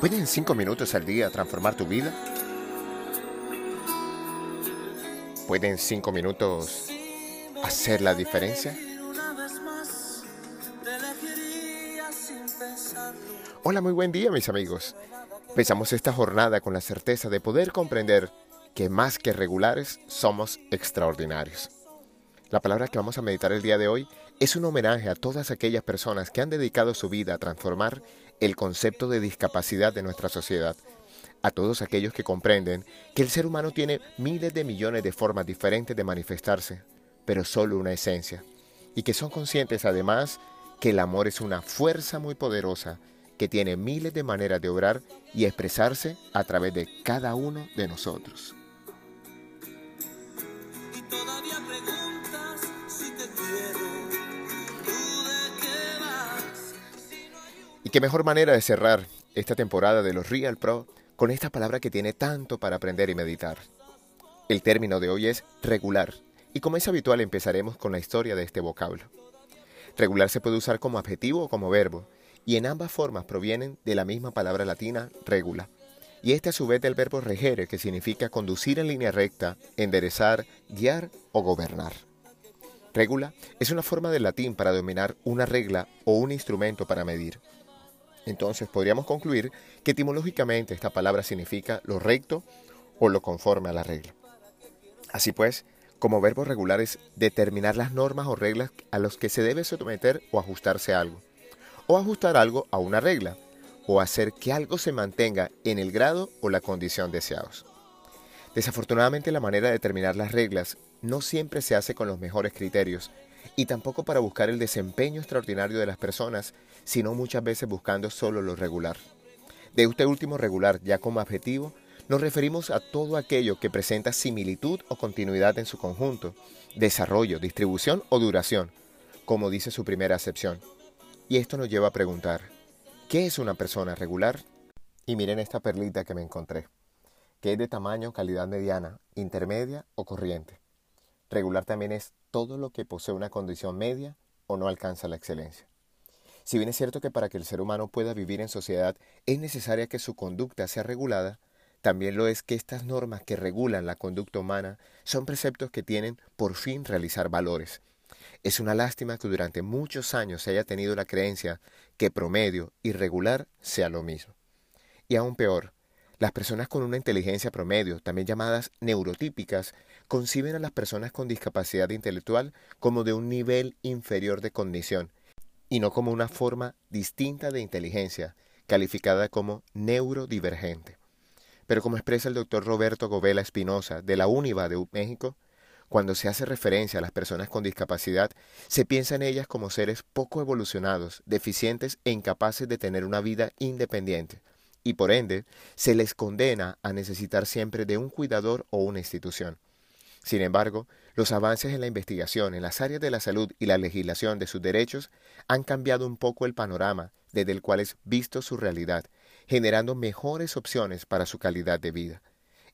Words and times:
¿Pueden 0.00 0.26
cinco 0.26 0.54
minutos 0.54 0.94
al 0.94 1.04
día 1.04 1.28
transformar 1.28 1.74
tu 1.74 1.84
vida? 1.84 2.10
¿Pueden 5.46 5.76
cinco 5.76 6.10
minutos 6.10 6.88
hacer 7.62 8.00
la 8.00 8.14
diferencia? 8.14 8.74
Hola, 13.62 13.82
muy 13.82 13.92
buen 13.92 14.10
día 14.10 14.30
mis 14.30 14.48
amigos. 14.48 14.96
Empezamos 15.50 15.92
esta 15.92 16.14
jornada 16.14 16.62
con 16.62 16.72
la 16.72 16.80
certeza 16.80 17.28
de 17.28 17.40
poder 17.40 17.70
comprender 17.70 18.32
que 18.74 18.88
más 18.88 19.18
que 19.18 19.34
regulares 19.34 20.00
somos 20.06 20.60
extraordinarios. 20.70 21.68
La 22.48 22.60
palabra 22.60 22.88
que 22.88 22.98
vamos 22.98 23.18
a 23.18 23.22
meditar 23.22 23.52
el 23.52 23.60
día 23.60 23.76
de 23.76 23.88
hoy 23.88 24.08
es 24.40 24.56
un 24.56 24.64
homenaje 24.64 25.10
a 25.10 25.14
todas 25.14 25.50
aquellas 25.50 25.82
personas 25.82 26.30
que 26.30 26.40
han 26.40 26.48
dedicado 26.48 26.94
su 26.94 27.10
vida 27.10 27.34
a 27.34 27.38
transformar 27.38 28.02
el 28.40 28.56
concepto 28.56 29.06
de 29.06 29.20
discapacidad 29.20 29.92
de 29.92 30.02
nuestra 30.02 30.30
sociedad, 30.30 30.76
a 31.42 31.50
todos 31.50 31.82
aquellos 31.82 32.14
que 32.14 32.24
comprenden 32.24 32.86
que 33.14 33.20
el 33.20 33.28
ser 33.28 33.44
humano 33.44 33.70
tiene 33.70 34.00
miles 34.16 34.54
de 34.54 34.64
millones 34.64 35.02
de 35.02 35.12
formas 35.12 35.44
diferentes 35.44 35.94
de 35.94 36.04
manifestarse, 36.04 36.80
pero 37.26 37.44
solo 37.44 37.78
una 37.78 37.92
esencia, 37.92 38.42
y 38.94 39.02
que 39.02 39.12
son 39.12 39.28
conscientes 39.28 39.84
además 39.84 40.40
que 40.80 40.90
el 40.90 41.00
amor 41.00 41.28
es 41.28 41.42
una 41.42 41.60
fuerza 41.60 42.18
muy 42.18 42.34
poderosa 42.34 42.98
que 43.36 43.46
tiene 43.46 43.76
miles 43.76 44.14
de 44.14 44.22
maneras 44.22 44.62
de 44.62 44.70
obrar 44.70 45.02
y 45.34 45.44
expresarse 45.44 46.16
a 46.32 46.44
través 46.44 46.72
de 46.72 46.88
cada 47.04 47.34
uno 47.34 47.68
de 47.76 47.88
nosotros. 47.88 48.54
Y 57.90 57.92
qué 57.92 58.00
mejor 58.00 58.22
manera 58.22 58.52
de 58.52 58.62
cerrar 58.62 59.04
esta 59.34 59.56
temporada 59.56 60.04
de 60.04 60.12
los 60.12 60.30
Real 60.30 60.56
Pro 60.56 60.86
con 61.16 61.32
esta 61.32 61.50
palabra 61.50 61.80
que 61.80 61.90
tiene 61.90 62.12
tanto 62.12 62.60
para 62.60 62.76
aprender 62.76 63.10
y 63.10 63.16
meditar. 63.16 63.58
El 64.48 64.62
término 64.62 65.00
de 65.00 65.10
hoy 65.10 65.26
es 65.26 65.42
regular, 65.60 66.14
y 66.54 66.60
como 66.60 66.76
es 66.76 66.86
habitual 66.86 67.20
empezaremos 67.20 67.76
con 67.76 67.90
la 67.90 67.98
historia 67.98 68.36
de 68.36 68.44
este 68.44 68.60
vocablo. 68.60 69.02
Regular 69.96 70.30
se 70.30 70.40
puede 70.40 70.56
usar 70.56 70.78
como 70.78 71.00
adjetivo 71.00 71.42
o 71.42 71.48
como 71.48 71.68
verbo, 71.68 72.06
y 72.46 72.54
en 72.54 72.66
ambas 72.66 72.92
formas 72.92 73.24
provienen 73.24 73.76
de 73.84 73.96
la 73.96 74.04
misma 74.04 74.30
palabra 74.30 74.64
latina 74.64 75.10
regula, 75.26 75.68
y 76.22 76.34
este 76.34 76.50
a 76.50 76.52
su 76.52 76.68
vez 76.68 76.80
del 76.80 76.94
verbo 76.94 77.20
regere, 77.20 77.66
que 77.66 77.78
significa 77.78 78.28
conducir 78.28 78.78
en 78.78 78.86
línea 78.86 79.10
recta, 79.10 79.56
enderezar, 79.76 80.46
guiar 80.68 81.10
o 81.32 81.42
gobernar. 81.42 81.94
Regula 82.94 83.34
es 83.58 83.72
una 83.72 83.82
forma 83.82 84.12
del 84.12 84.22
latín 84.22 84.54
para 84.54 84.70
dominar 84.70 85.16
una 85.24 85.44
regla 85.44 85.88
o 86.04 86.18
un 86.18 86.30
instrumento 86.30 86.86
para 86.86 87.04
medir. 87.04 87.40
Entonces 88.26 88.68
podríamos 88.68 89.06
concluir 89.06 89.50
que 89.82 89.92
etimológicamente 89.92 90.74
esta 90.74 90.90
palabra 90.90 91.22
significa 91.22 91.80
lo 91.84 91.98
recto 91.98 92.42
o 92.98 93.08
lo 93.08 93.22
conforme 93.22 93.68
a 93.70 93.72
la 93.72 93.82
regla. 93.82 94.14
Así 95.12 95.32
pues, 95.32 95.64
como 95.98 96.20
verbo 96.20 96.44
regular 96.44 96.80
es 96.80 96.98
determinar 97.16 97.76
las 97.76 97.92
normas 97.92 98.26
o 98.26 98.36
reglas 98.36 98.70
a 98.90 98.98
los 98.98 99.16
que 99.16 99.28
se 99.28 99.42
debe 99.42 99.64
someter 99.64 100.22
o 100.30 100.38
ajustarse 100.38 100.94
algo 100.94 101.20
o 101.90 101.98
ajustar 101.98 102.36
algo 102.36 102.68
a 102.70 102.78
una 102.78 103.00
regla, 103.00 103.36
o 103.88 104.00
hacer 104.00 104.32
que 104.32 104.52
algo 104.52 104.78
se 104.78 104.92
mantenga 104.92 105.50
en 105.64 105.80
el 105.80 105.90
grado 105.90 106.30
o 106.40 106.48
la 106.48 106.60
condición 106.60 107.10
deseados. 107.10 107.66
Desafortunadamente 108.54 109.32
la 109.32 109.40
manera 109.40 109.66
de 109.66 109.72
determinar 109.72 110.14
las 110.14 110.30
reglas 110.30 110.78
no 111.02 111.20
siempre 111.20 111.62
se 111.62 111.74
hace 111.74 111.96
con 111.96 112.06
los 112.06 112.20
mejores 112.20 112.52
criterios 112.52 113.10
y 113.56 113.66
tampoco 113.66 114.04
para 114.04 114.20
buscar 114.20 114.50
el 114.50 114.58
desempeño 114.58 115.20
extraordinario 115.20 115.78
de 115.78 115.86
las 115.86 115.96
personas, 115.96 116.54
sino 116.84 117.14
muchas 117.14 117.42
veces 117.42 117.68
buscando 117.68 118.10
solo 118.10 118.42
lo 118.42 118.56
regular. 118.56 118.96
De 119.74 119.84
este 119.84 120.06
último 120.06 120.36
regular, 120.36 120.80
ya 120.82 120.98
como 120.98 121.20
objetivo, 121.20 121.72
nos 122.08 122.20
referimos 122.20 122.70
a 122.70 122.80
todo 122.80 123.16
aquello 123.16 123.60
que 123.60 123.70
presenta 123.70 124.12
similitud 124.12 124.80
o 124.88 124.96
continuidad 124.96 125.58
en 125.58 125.66
su 125.66 125.78
conjunto, 125.78 126.34
desarrollo, 126.74 127.38
distribución 127.38 128.02
o 128.08 128.18
duración, 128.18 128.72
como 129.24 129.48
dice 129.48 129.70
su 129.70 129.84
primera 129.84 130.16
acepción. 130.16 130.58
Y 131.28 131.36
esto 131.36 131.56
nos 131.56 131.68
lleva 131.68 131.88
a 131.88 131.92
preguntar, 131.92 132.40
¿qué 133.08 133.26
es 133.26 133.38
una 133.38 133.54
persona 133.54 133.94
regular? 133.94 134.40
Y 135.06 135.14
miren 135.14 135.38
esta 135.38 135.60
perlita 135.60 136.04
que 136.04 136.14
me 136.14 136.22
encontré, 136.22 136.66
que 137.40 137.52
es 137.52 137.58
de 137.58 137.68
tamaño, 137.68 138.12
calidad 138.12 138.48
mediana, 138.48 138.98
intermedia 139.14 139.86
o 139.94 140.04
corriente. 140.04 140.60
Regular 141.30 141.64
también 141.64 141.92
es 141.92 142.12
todo 142.30 142.58
lo 142.58 142.70
que 142.70 142.84
posee 142.84 143.14
una 143.14 143.30
condición 143.30 143.78
media 143.78 144.16
o 144.46 144.56
no 144.56 144.68
alcanza 144.68 145.08
la 145.08 145.16
excelencia. 145.16 145.66
Si 146.44 146.58
bien 146.58 146.68
es 146.68 146.76
cierto 146.76 147.00
que 147.00 147.10
para 147.10 147.28
que 147.28 147.38
el 147.38 147.44
ser 147.44 147.60
humano 147.60 147.88
pueda 147.88 148.14
vivir 148.14 148.40
en 148.40 148.48
sociedad 148.48 148.96
es 149.26 149.38
necesaria 149.38 149.86
que 149.86 149.98
su 149.98 150.14
conducta 150.14 150.66
sea 150.68 150.82
regulada, 150.82 151.38
también 151.82 152.16
lo 152.16 152.26
es 152.26 152.42
que 152.42 152.54
estas 152.54 152.84
normas 152.84 153.22
que 153.22 153.36
regulan 153.36 153.86
la 153.86 153.96
conducta 153.96 154.38
humana 154.38 154.78
son 155.04 155.26
preceptos 155.26 155.70
que 155.70 155.82
tienen 155.82 156.18
por 156.36 156.54
fin 156.54 156.84
realizar 156.84 157.28
valores, 157.28 157.80
es 158.42 158.60
una 158.60 158.74
lástima 158.74 159.18
que 159.18 159.28
durante 159.28 159.62
muchos 159.62 160.14
años 160.14 160.42
se 160.42 160.50
haya 160.50 160.64
tenido 160.64 160.94
la 160.94 161.04
creencia 161.04 161.60
que 161.96 162.10
promedio 162.10 162.72
y 162.82 162.92
regular 162.92 163.46
sea 163.60 163.88
lo 163.88 164.02
mismo. 164.02 164.34
Y 165.08 165.16
aún 165.16 165.36
peor, 165.36 165.72
las 166.20 166.32
personas 166.32 166.68
con 166.68 166.82
una 166.82 166.98
inteligencia 166.98 167.50
promedio, 167.50 167.98
también 167.98 168.26
llamadas 168.26 168.70
neurotípicas, 168.80 169.74
conciben 170.06 170.54
a 170.54 170.58
las 170.58 170.70
personas 170.70 171.12
con 171.12 171.28
discapacidad 171.28 171.88
intelectual 171.88 172.52
como 172.78 173.04
de 173.04 173.14
un 173.14 173.30
nivel 173.30 173.74
inferior 173.80 174.42
de 174.42 174.50
cognición 174.50 175.10
y 175.70 175.80
no 175.80 175.92
como 175.92 176.12
una 176.12 176.28
forma 176.28 176.74
distinta 176.90 177.50
de 177.50 177.62
inteligencia, 177.62 178.36
calificada 178.66 179.30
como 179.30 179.62
neurodivergente. 179.72 180.98
Pero 181.66 181.80
como 181.80 181.96
expresa 181.96 182.28
el 182.28 182.34
doctor 182.34 182.66
Roberto 182.66 183.08
Govela 183.08 183.40
Espinosa 183.40 184.02
de 184.02 184.18
la 184.18 184.26
UNIVA 184.26 184.68
de 184.68 184.84
México, 184.92 185.38
cuando 185.88 186.14
se 186.14 186.28
hace 186.28 186.44
referencia 186.44 186.98
a 186.98 187.00
las 187.00 187.12
personas 187.12 187.48
con 187.48 187.64
discapacidad, 187.64 188.30
se 188.68 188.84
piensa 188.84 189.14
en 189.14 189.22
ellas 189.22 189.46
como 189.46 189.70
seres 189.70 190.02
poco 190.12 190.42
evolucionados, 190.42 191.22
deficientes 191.24 191.98
e 192.04 192.10
incapaces 192.10 192.68
de 192.68 192.76
tener 192.76 193.06
una 193.06 193.22
vida 193.22 193.52
independiente, 193.58 194.42
y 194.84 194.94
por 194.94 195.10
ende 195.10 195.44
se 195.74 195.94
les 195.94 196.14
condena 196.14 196.78
a 196.82 196.92
necesitar 196.92 197.46
siempre 197.46 197.86
de 197.86 197.98
un 197.98 198.10
cuidador 198.10 198.66
o 198.70 198.78
una 198.78 198.98
institución. 198.98 199.58
Sin 200.22 200.42
embargo, 200.42 200.86
los 201.14 201.32
avances 201.32 201.72
en 201.72 201.80
la 201.80 201.86
investigación 201.86 202.54
en 202.54 202.62
las 202.62 202.80
áreas 202.80 203.00
de 203.00 203.10
la 203.10 203.20
salud 203.20 203.50
y 203.58 203.66
la 203.66 203.78
legislación 203.78 204.38
de 204.38 204.46
sus 204.46 204.60
derechos 204.60 205.10
han 205.48 205.62
cambiado 205.62 206.06
un 206.06 206.16
poco 206.16 206.46
el 206.46 206.54
panorama 206.54 207.12
desde 207.32 207.52
el 207.52 207.62
cual 207.62 207.80
es 207.80 207.96
visto 208.04 208.42
su 208.42 208.56
realidad, 208.56 209.04
generando 209.46 209.94
mejores 209.94 210.56
opciones 210.56 211.06
para 211.06 211.26
su 211.26 211.38
calidad 211.38 211.80
de 211.80 211.92
vida. 211.92 212.22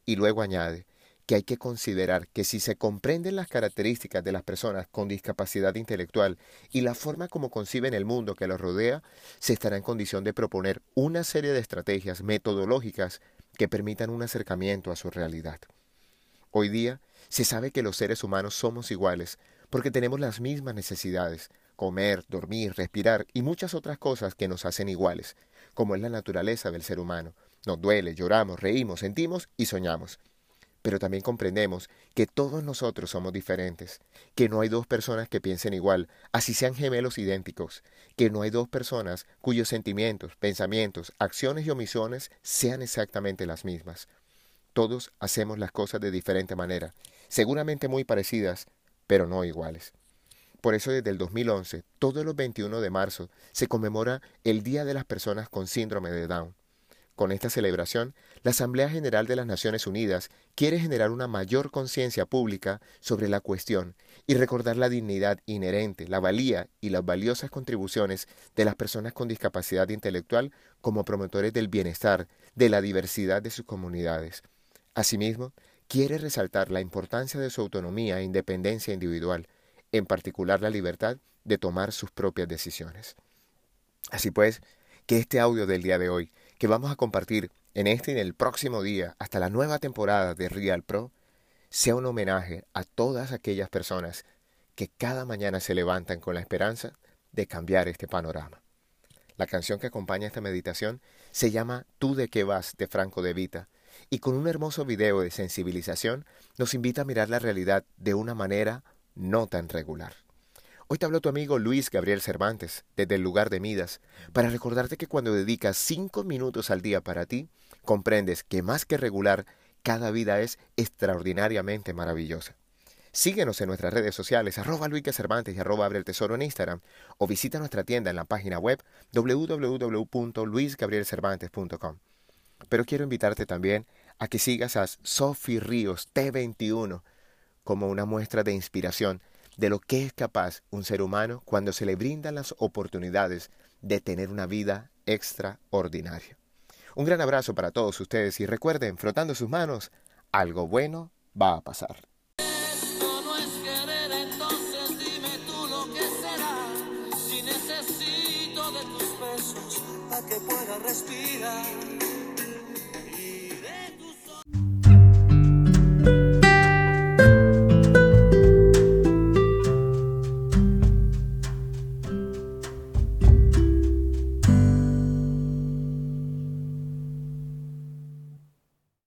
Y 0.04 0.16
luego 0.16 0.42
añade, 0.42 0.86
que 1.26 1.34
hay 1.34 1.42
que 1.42 1.58
considerar 1.58 2.28
que 2.28 2.44
si 2.44 2.60
se 2.60 2.76
comprenden 2.76 3.34
las 3.34 3.48
características 3.48 4.22
de 4.22 4.32
las 4.32 4.44
personas 4.44 4.86
con 4.86 5.08
discapacidad 5.08 5.74
intelectual 5.74 6.38
y 6.70 6.82
la 6.82 6.94
forma 6.94 7.26
como 7.26 7.50
conciben 7.50 7.94
el 7.94 8.04
mundo 8.04 8.36
que 8.36 8.46
los 8.46 8.60
rodea, 8.60 9.02
se 9.40 9.52
estará 9.52 9.76
en 9.76 9.82
condición 9.82 10.22
de 10.22 10.32
proponer 10.32 10.82
una 10.94 11.24
serie 11.24 11.52
de 11.52 11.58
estrategias 11.58 12.22
metodológicas 12.22 13.20
que 13.58 13.68
permitan 13.68 14.10
un 14.10 14.22
acercamiento 14.22 14.92
a 14.92 14.96
su 14.96 15.10
realidad. 15.10 15.58
Hoy 16.52 16.68
día 16.68 17.00
se 17.28 17.44
sabe 17.44 17.72
que 17.72 17.82
los 17.82 17.96
seres 17.96 18.22
humanos 18.22 18.54
somos 18.54 18.92
iguales 18.92 19.38
porque 19.68 19.90
tenemos 19.90 20.20
las 20.20 20.40
mismas 20.40 20.76
necesidades, 20.76 21.50
comer, 21.74 22.24
dormir, 22.28 22.74
respirar 22.76 23.26
y 23.32 23.42
muchas 23.42 23.74
otras 23.74 23.98
cosas 23.98 24.36
que 24.36 24.46
nos 24.46 24.64
hacen 24.64 24.88
iguales, 24.88 25.36
como 25.74 25.96
es 25.96 26.00
la 26.00 26.08
naturaleza 26.08 26.70
del 26.70 26.84
ser 26.84 27.00
humano. 27.00 27.34
Nos 27.66 27.80
duele, 27.80 28.14
lloramos, 28.14 28.60
reímos, 28.60 29.00
sentimos 29.00 29.48
y 29.56 29.66
soñamos 29.66 30.20
pero 30.86 31.00
también 31.00 31.24
comprendemos 31.24 31.90
que 32.14 32.28
todos 32.28 32.62
nosotros 32.62 33.10
somos 33.10 33.32
diferentes, 33.32 33.98
que 34.36 34.48
no 34.48 34.60
hay 34.60 34.68
dos 34.68 34.86
personas 34.86 35.28
que 35.28 35.40
piensen 35.40 35.74
igual, 35.74 36.06
así 36.30 36.54
sean 36.54 36.76
gemelos 36.76 37.18
idénticos, 37.18 37.82
que 38.14 38.30
no 38.30 38.42
hay 38.42 38.50
dos 38.50 38.68
personas 38.68 39.26
cuyos 39.40 39.66
sentimientos, 39.66 40.36
pensamientos, 40.36 41.12
acciones 41.18 41.66
y 41.66 41.70
omisiones 41.70 42.30
sean 42.42 42.82
exactamente 42.82 43.46
las 43.46 43.64
mismas. 43.64 44.06
Todos 44.74 45.10
hacemos 45.18 45.58
las 45.58 45.72
cosas 45.72 46.00
de 46.00 46.12
diferente 46.12 46.54
manera, 46.54 46.94
seguramente 47.26 47.88
muy 47.88 48.04
parecidas, 48.04 48.68
pero 49.08 49.26
no 49.26 49.44
iguales. 49.44 49.92
Por 50.60 50.76
eso 50.76 50.92
desde 50.92 51.10
el 51.10 51.18
2011, 51.18 51.82
todos 51.98 52.24
los 52.24 52.36
21 52.36 52.80
de 52.80 52.90
marzo, 52.90 53.28
se 53.50 53.66
conmemora 53.66 54.22
el 54.44 54.62
Día 54.62 54.84
de 54.84 54.94
las 54.94 55.04
Personas 55.04 55.48
con 55.48 55.66
Síndrome 55.66 56.12
de 56.12 56.28
Down. 56.28 56.54
Con 57.16 57.32
esta 57.32 57.48
celebración, 57.48 58.14
la 58.42 58.50
Asamblea 58.50 58.90
General 58.90 59.26
de 59.26 59.36
las 59.36 59.46
Naciones 59.46 59.86
Unidas 59.86 60.28
quiere 60.54 60.78
generar 60.78 61.10
una 61.10 61.26
mayor 61.26 61.70
conciencia 61.70 62.26
pública 62.26 62.82
sobre 63.00 63.26
la 63.28 63.40
cuestión 63.40 63.94
y 64.26 64.34
recordar 64.34 64.76
la 64.76 64.90
dignidad 64.90 65.38
inherente, 65.46 66.06
la 66.08 66.20
valía 66.20 66.68
y 66.82 66.90
las 66.90 67.06
valiosas 67.06 67.48
contribuciones 67.48 68.28
de 68.54 68.66
las 68.66 68.74
personas 68.74 69.14
con 69.14 69.28
discapacidad 69.28 69.88
intelectual 69.88 70.52
como 70.82 71.06
promotores 71.06 71.54
del 71.54 71.68
bienestar, 71.68 72.28
de 72.54 72.68
la 72.68 72.82
diversidad 72.82 73.40
de 73.40 73.50
sus 73.50 73.64
comunidades. 73.64 74.42
Asimismo, 74.94 75.54
quiere 75.88 76.18
resaltar 76.18 76.70
la 76.70 76.82
importancia 76.82 77.40
de 77.40 77.48
su 77.48 77.62
autonomía 77.62 78.20
e 78.20 78.24
independencia 78.24 78.92
individual, 78.92 79.48
en 79.90 80.04
particular 80.04 80.60
la 80.60 80.68
libertad 80.68 81.16
de 81.44 81.56
tomar 81.56 81.92
sus 81.92 82.10
propias 82.10 82.46
decisiones. 82.46 83.16
Así 84.10 84.30
pues, 84.30 84.60
que 85.06 85.18
este 85.18 85.40
audio 85.40 85.66
del 85.66 85.82
día 85.82 85.98
de 85.98 86.10
hoy 86.10 86.30
que 86.58 86.66
vamos 86.66 86.90
a 86.90 86.96
compartir 86.96 87.50
en 87.74 87.86
este 87.86 88.12
y 88.12 88.14
en 88.14 88.20
el 88.20 88.34
próximo 88.34 88.82
día 88.82 89.14
hasta 89.18 89.38
la 89.38 89.50
nueva 89.50 89.78
temporada 89.78 90.34
de 90.34 90.48
Real 90.48 90.82
Pro 90.82 91.12
sea 91.68 91.94
un 91.94 92.06
homenaje 92.06 92.64
a 92.72 92.84
todas 92.84 93.32
aquellas 93.32 93.68
personas 93.68 94.24
que 94.74 94.88
cada 94.88 95.24
mañana 95.24 95.60
se 95.60 95.74
levantan 95.74 96.20
con 96.20 96.34
la 96.34 96.40
esperanza 96.40 96.92
de 97.32 97.46
cambiar 97.46 97.88
este 97.88 98.06
panorama. 98.06 98.62
La 99.36 99.46
canción 99.46 99.78
que 99.78 99.88
acompaña 99.88 100.26
esta 100.26 100.40
meditación 100.40 101.02
se 101.30 101.50
llama 101.50 101.84
Tú 101.98 102.14
de 102.14 102.28
qué 102.28 102.44
vas 102.44 102.74
de 102.78 102.86
Franco 102.86 103.20
de 103.20 103.34
Vita 103.34 103.68
y 104.08 104.20
con 104.20 104.34
un 104.34 104.48
hermoso 104.48 104.86
video 104.86 105.20
de 105.20 105.30
sensibilización 105.30 106.24
nos 106.56 106.72
invita 106.72 107.02
a 107.02 107.04
mirar 107.04 107.28
la 107.28 107.38
realidad 107.38 107.84
de 107.98 108.14
una 108.14 108.34
manera 108.34 108.82
no 109.14 109.46
tan 109.46 109.68
regular. 109.68 110.25
Hoy 110.88 110.98
te 110.98 111.04
habló 111.04 111.20
tu 111.20 111.28
amigo 111.28 111.58
Luis 111.58 111.90
Gabriel 111.90 112.20
Cervantes, 112.20 112.84
desde 112.96 113.16
el 113.16 113.22
lugar 113.22 113.50
de 113.50 113.58
Midas, 113.58 114.00
para 114.32 114.50
recordarte 114.50 114.96
que 114.96 115.08
cuando 115.08 115.32
dedicas 115.32 115.76
cinco 115.76 116.22
minutos 116.22 116.70
al 116.70 116.80
día 116.80 117.00
para 117.00 117.26
ti, 117.26 117.48
comprendes 117.84 118.44
que 118.44 118.62
más 118.62 118.86
que 118.86 118.96
regular, 118.96 119.46
cada 119.82 120.12
vida 120.12 120.40
es 120.40 120.60
extraordinariamente 120.76 121.92
maravillosa. 121.92 122.54
Síguenos 123.10 123.60
en 123.60 123.66
nuestras 123.66 123.92
redes 123.92 124.14
sociales, 124.14 124.58
arroba 124.58 124.86
Luis 124.86 125.02
Cervantes 125.10 125.56
y 125.56 125.58
arroba 125.58 125.86
Abre 125.86 125.98
el 125.98 126.04
Tesoro 126.04 126.36
en 126.36 126.42
Instagram, 126.42 126.80
o 127.18 127.26
visita 127.26 127.58
nuestra 127.58 127.82
tienda 127.82 128.10
en 128.10 128.16
la 128.16 128.24
página 128.24 128.60
web 128.60 128.80
www.luisgabrielcervantes.com. 129.12 131.98
Pero 132.68 132.84
quiero 132.84 133.02
invitarte 133.02 133.44
también 133.44 133.86
a 134.20 134.28
que 134.28 134.38
sigas 134.38 134.76
a 134.76 134.86
Sophie 134.86 135.58
Ríos 135.58 136.08
T21 136.14 137.02
como 137.64 137.88
una 137.88 138.04
muestra 138.04 138.44
de 138.44 138.52
inspiración 138.52 139.20
de 139.56 139.70
lo 139.70 139.78
que 139.78 140.04
es 140.04 140.12
capaz 140.12 140.62
un 140.70 140.84
ser 140.84 141.02
humano 141.02 141.42
cuando 141.44 141.72
se 141.72 141.86
le 141.86 141.96
brindan 141.96 142.34
las 142.34 142.54
oportunidades 142.58 143.50
de 143.80 144.00
tener 144.00 144.28
una 144.30 144.46
vida 144.46 144.90
extraordinaria. 145.06 146.36
Un 146.94 147.04
gran 147.04 147.20
abrazo 147.20 147.54
para 147.54 147.70
todos 147.70 148.00
ustedes 148.00 148.40
y 148.40 148.46
recuerden, 148.46 148.96
frotando 148.98 149.34
sus 149.34 149.48
manos, 149.48 149.92
algo 150.32 150.66
bueno 150.66 151.10
va 151.40 151.54
a 151.54 151.60
pasar. 151.60 151.96
que 160.28 160.40
respirar. 160.82 162.25